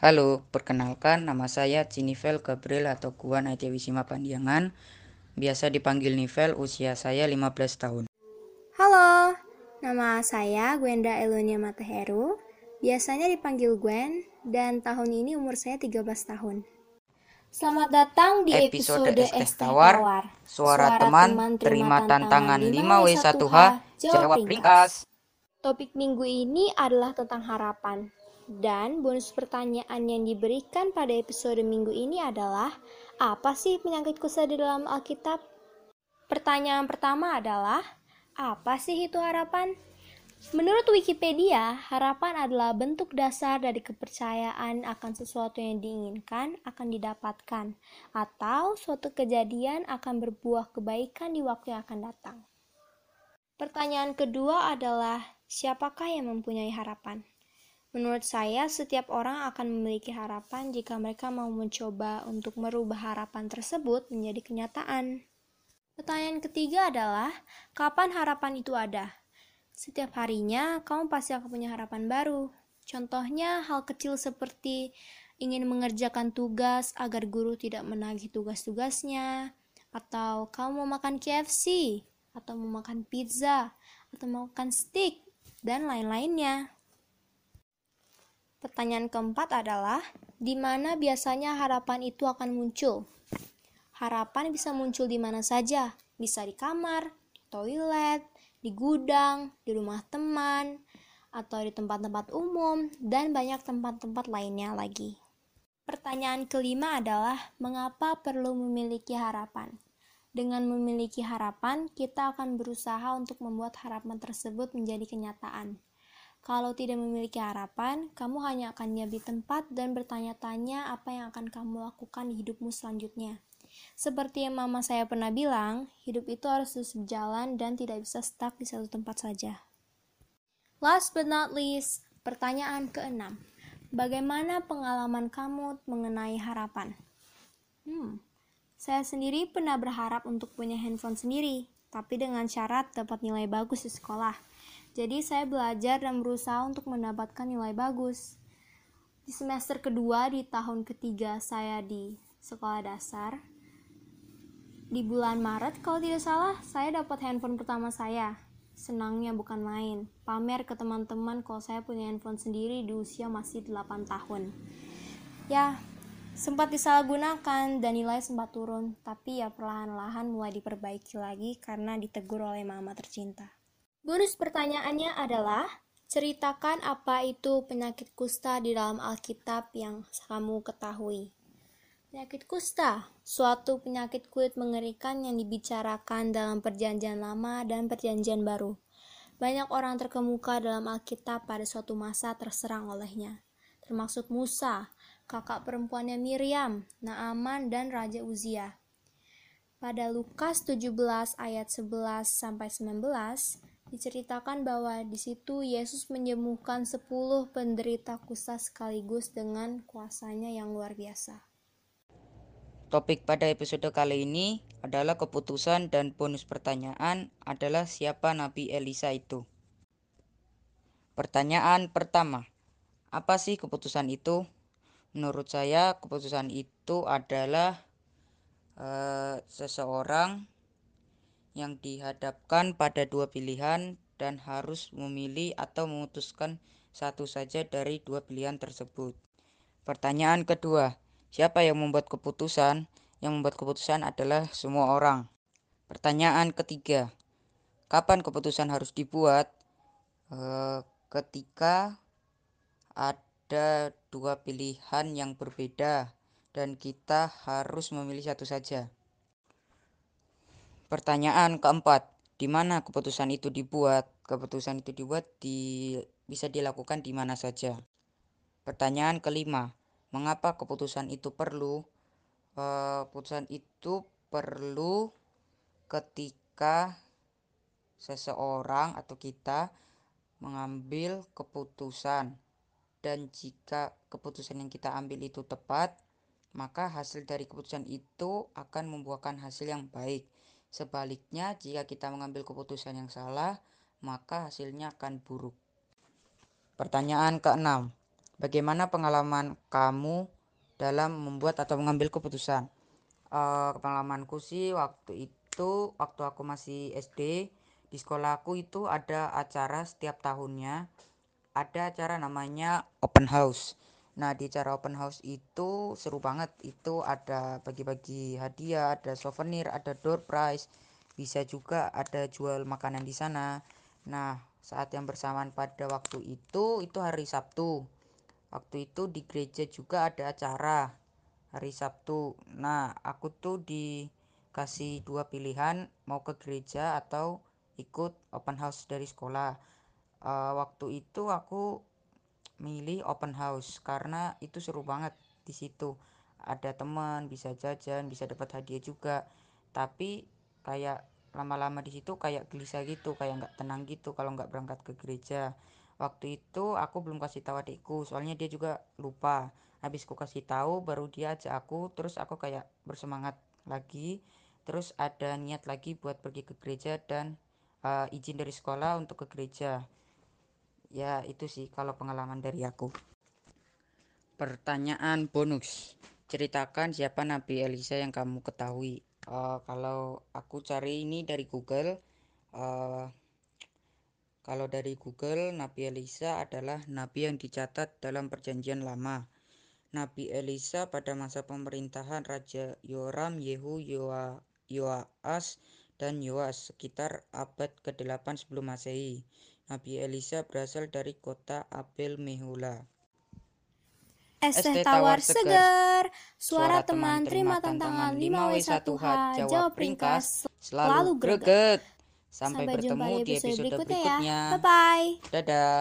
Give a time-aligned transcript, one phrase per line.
[0.00, 4.72] Halo, perkenalkan nama saya Cinivel Gabriel atau Guan Wisima Pandiangan.
[5.36, 7.36] Biasa dipanggil Nivel, usia saya 15
[7.76, 8.04] tahun.
[8.80, 9.36] Halo,
[9.84, 12.40] nama saya Gwenda Elonia Mateheru.
[12.80, 16.00] Biasanya dipanggil Gwen dan tahun ini umur saya 13
[16.32, 16.64] tahun.
[17.52, 23.56] Selamat datang di episode, episode Es Tawar, Suara, Suara teman, teman terima tantangan 5W1H,
[24.00, 25.04] jawab ringkas.
[25.60, 28.08] Topik minggu ini adalah tentang harapan.
[28.50, 32.74] Dan bonus pertanyaan yang diberikan pada episode minggu ini adalah,
[33.22, 35.38] apa sih penyakit kusta di dalam Alkitab?
[36.26, 37.78] Pertanyaan pertama adalah,
[38.34, 39.78] apa sih itu harapan?
[40.50, 47.78] Menurut Wikipedia, harapan adalah bentuk dasar dari kepercayaan akan sesuatu yang diinginkan akan didapatkan,
[48.10, 52.42] atau suatu kejadian akan berbuah kebaikan di waktu yang akan datang.
[53.54, 57.22] Pertanyaan kedua adalah, siapakah yang mempunyai harapan?
[57.90, 64.06] Menurut saya, setiap orang akan memiliki harapan jika mereka mau mencoba untuk merubah harapan tersebut
[64.14, 65.26] menjadi kenyataan.
[65.98, 67.34] Pertanyaan ketiga adalah,
[67.74, 69.10] kapan harapan itu ada?
[69.74, 72.54] Setiap harinya, kamu pasti akan punya harapan baru.
[72.86, 74.94] Contohnya, hal kecil seperti
[75.42, 79.50] ingin mengerjakan tugas agar guru tidak menagih tugas-tugasnya,
[79.90, 81.98] atau kamu mau makan KFC,
[82.38, 83.74] atau mau makan pizza,
[84.14, 85.26] atau mau makan steak,
[85.58, 86.79] dan lain-lainnya.
[88.60, 90.04] Pertanyaan keempat adalah,
[90.36, 93.08] di mana biasanya harapan itu akan muncul?
[93.96, 97.08] Harapan bisa muncul di mana saja, bisa di kamar,
[97.48, 98.20] toilet,
[98.60, 100.76] di gudang, di rumah teman,
[101.32, 105.16] atau di tempat-tempat umum, dan banyak tempat-tempat lainnya lagi.
[105.88, 109.72] Pertanyaan kelima adalah, mengapa perlu memiliki harapan?
[110.36, 115.80] Dengan memiliki harapan, kita akan berusaha untuk membuat harapan tersebut menjadi kenyataan.
[116.40, 121.52] Kalau tidak memiliki harapan, kamu hanya akan diam di tempat dan bertanya-tanya apa yang akan
[121.52, 123.44] kamu lakukan di hidupmu selanjutnya.
[123.94, 128.56] Seperti yang mama saya pernah bilang, hidup itu harus terus berjalan dan tidak bisa stuck
[128.56, 129.62] di satu tempat saja.
[130.80, 133.36] Last but not least, pertanyaan keenam.
[133.92, 136.96] Bagaimana pengalaman kamu mengenai harapan?
[137.84, 138.22] Hmm,
[138.80, 143.92] saya sendiri pernah berharap untuk punya handphone sendiri, tapi dengan syarat dapat nilai bagus di
[143.92, 144.32] sekolah.
[144.90, 148.34] Jadi saya belajar dan berusaha untuk mendapatkan nilai bagus.
[149.22, 153.38] Di semester kedua di tahun ketiga saya di sekolah dasar,
[154.90, 158.34] di bulan Maret kalau tidak salah, saya dapat handphone pertama saya.
[158.74, 164.10] Senangnya bukan main, pamer ke teman-teman kalau saya punya handphone sendiri di usia masih 8
[164.10, 164.50] tahun.
[165.46, 165.78] Ya,
[166.34, 172.66] sempat disalahgunakan dan nilai sempat turun, tapi ya perlahan-lahan mulai diperbaiki lagi karena ditegur oleh
[172.66, 173.59] mama tercinta.
[174.00, 175.68] Bonus pertanyaannya adalah,
[176.08, 181.36] ceritakan apa itu penyakit kusta di dalam Alkitab yang kamu ketahui.
[182.08, 188.80] Penyakit kusta, suatu penyakit kulit mengerikan yang dibicarakan dalam perjanjian lama dan perjanjian baru.
[189.36, 193.44] Banyak orang terkemuka dalam Alkitab pada suatu masa terserang olehnya,
[193.84, 194.88] termasuk Musa,
[195.28, 198.80] kakak perempuannya Miriam, Naaman, dan Raja Uzia.
[199.76, 200.92] Pada Lukas 17
[201.36, 209.82] ayat 11 sampai 19, diceritakan bahwa di situ Yesus menyembuhkan sepuluh penderita kusta sekaligus dengan
[209.82, 211.42] kuasanya yang luar biasa.
[212.90, 219.46] Topik pada episode kali ini adalah keputusan dan bonus pertanyaan adalah siapa Nabi Elisa itu.
[221.14, 222.50] Pertanyaan pertama,
[223.14, 224.46] apa sih keputusan itu?
[225.14, 227.82] Menurut saya keputusan itu adalah
[228.78, 230.46] uh, seseorang
[231.54, 238.60] yang dihadapkan pada dua pilihan dan harus memilih atau memutuskan satu saja dari dua pilihan
[238.60, 239.16] tersebut.
[239.86, 241.00] Pertanyaan kedua,
[241.32, 242.86] siapa yang membuat keputusan?
[243.20, 245.28] Yang membuat keputusan adalah semua orang.
[245.90, 247.10] Pertanyaan ketiga,
[247.90, 249.50] kapan keputusan harus dibuat?
[250.30, 250.40] E,
[251.10, 251.98] ketika
[252.94, 256.14] ada dua pilihan yang berbeda
[256.54, 258.90] dan kita harus memilih satu saja.
[260.90, 264.10] Pertanyaan keempat, di mana keputusan itu dibuat?
[264.26, 265.94] Keputusan itu dibuat di
[266.26, 267.78] bisa dilakukan di mana saja.
[268.66, 269.70] Pertanyaan kelima,
[270.10, 271.86] mengapa keputusan itu perlu?
[272.58, 272.66] E,
[273.06, 274.02] keputusan itu
[274.34, 275.14] perlu
[275.86, 276.98] ketika
[277.94, 279.70] seseorang atau kita
[280.42, 282.34] mengambil keputusan
[282.98, 285.94] dan jika keputusan yang kita ambil itu tepat,
[286.50, 290.26] maka hasil dari keputusan itu akan membuahkan hasil yang baik.
[290.70, 293.58] Sebaliknya, jika kita mengambil keputusan yang salah,
[294.00, 295.54] maka hasilnya akan buruk.
[296.78, 297.92] Pertanyaan keenam,
[298.40, 300.30] bagaimana pengalaman kamu
[300.80, 302.70] dalam membuat atau mengambil keputusan?
[303.30, 307.50] Uh, pengalamanku sih waktu itu waktu aku masih SD
[307.90, 310.86] di sekolahku itu ada acara setiap tahunnya
[311.54, 313.74] ada acara namanya open house
[314.20, 319.96] nah di acara open house itu seru banget itu ada bagi-bagi hadiah ada souvenir ada
[319.96, 320.68] door prize
[321.16, 323.64] bisa juga ada jual makanan di sana
[324.04, 327.88] nah saat yang bersamaan pada waktu itu itu hari Sabtu
[328.52, 331.00] waktu itu di gereja juga ada acara
[331.50, 332.38] hari Sabtu.
[332.58, 337.42] Nah, aku tuh dikasih dua pilihan mau ke gereja atau
[337.78, 339.58] ikut open house dari sekolah.
[340.20, 341.80] Uh, waktu itu aku
[342.60, 345.96] milih open house karena itu seru banget di situ.
[346.40, 349.28] Ada teman, bisa jajan, bisa dapat hadiah juga.
[349.72, 350.28] Tapi
[350.64, 354.92] kayak lama-lama di situ kayak gelisah gitu, kayak nggak tenang gitu kalau nggak berangkat ke
[354.96, 355.56] gereja.
[356.00, 360.84] Waktu itu aku belum kasih tahu adikku, soalnya dia juga lupa habis ku kasih tahu
[360.84, 364.20] baru dia ajak aku terus aku kayak bersemangat lagi
[364.68, 367.40] terus ada niat lagi buat pergi ke gereja dan
[367.80, 369.88] uh, izin dari sekolah untuk ke gereja
[370.90, 372.90] ya itu sih kalau pengalaman dari aku
[374.34, 375.94] pertanyaan bonus
[376.26, 381.98] ceritakan siapa Nabi Elisa yang kamu ketahui uh, kalau aku cari ini dari Google
[382.54, 383.06] uh,
[384.40, 389.28] kalau dari Google, Nabi Elisa adalah nabi yang dicatat dalam Perjanjian Lama.
[389.92, 395.60] Nabi Elisa pada masa pemerintahan Raja Yoram, Yehu, Yoa, Yoas,
[396.00, 399.22] dan Yoas sekitar abad ke-8 sebelum masehi.
[399.70, 402.82] Nabi Elisa berasal dari kota Abel Mehula.
[404.42, 411.78] Es teh tawar segar, suara teman terima tantangan 5W1H, jawab ringkas, selalu greget.
[412.30, 414.16] Sampai, Sampai bertemu di episode berikutnya.
[414.22, 414.42] Ya.
[414.54, 415.06] Bye-bye.
[415.34, 415.78] Dadah.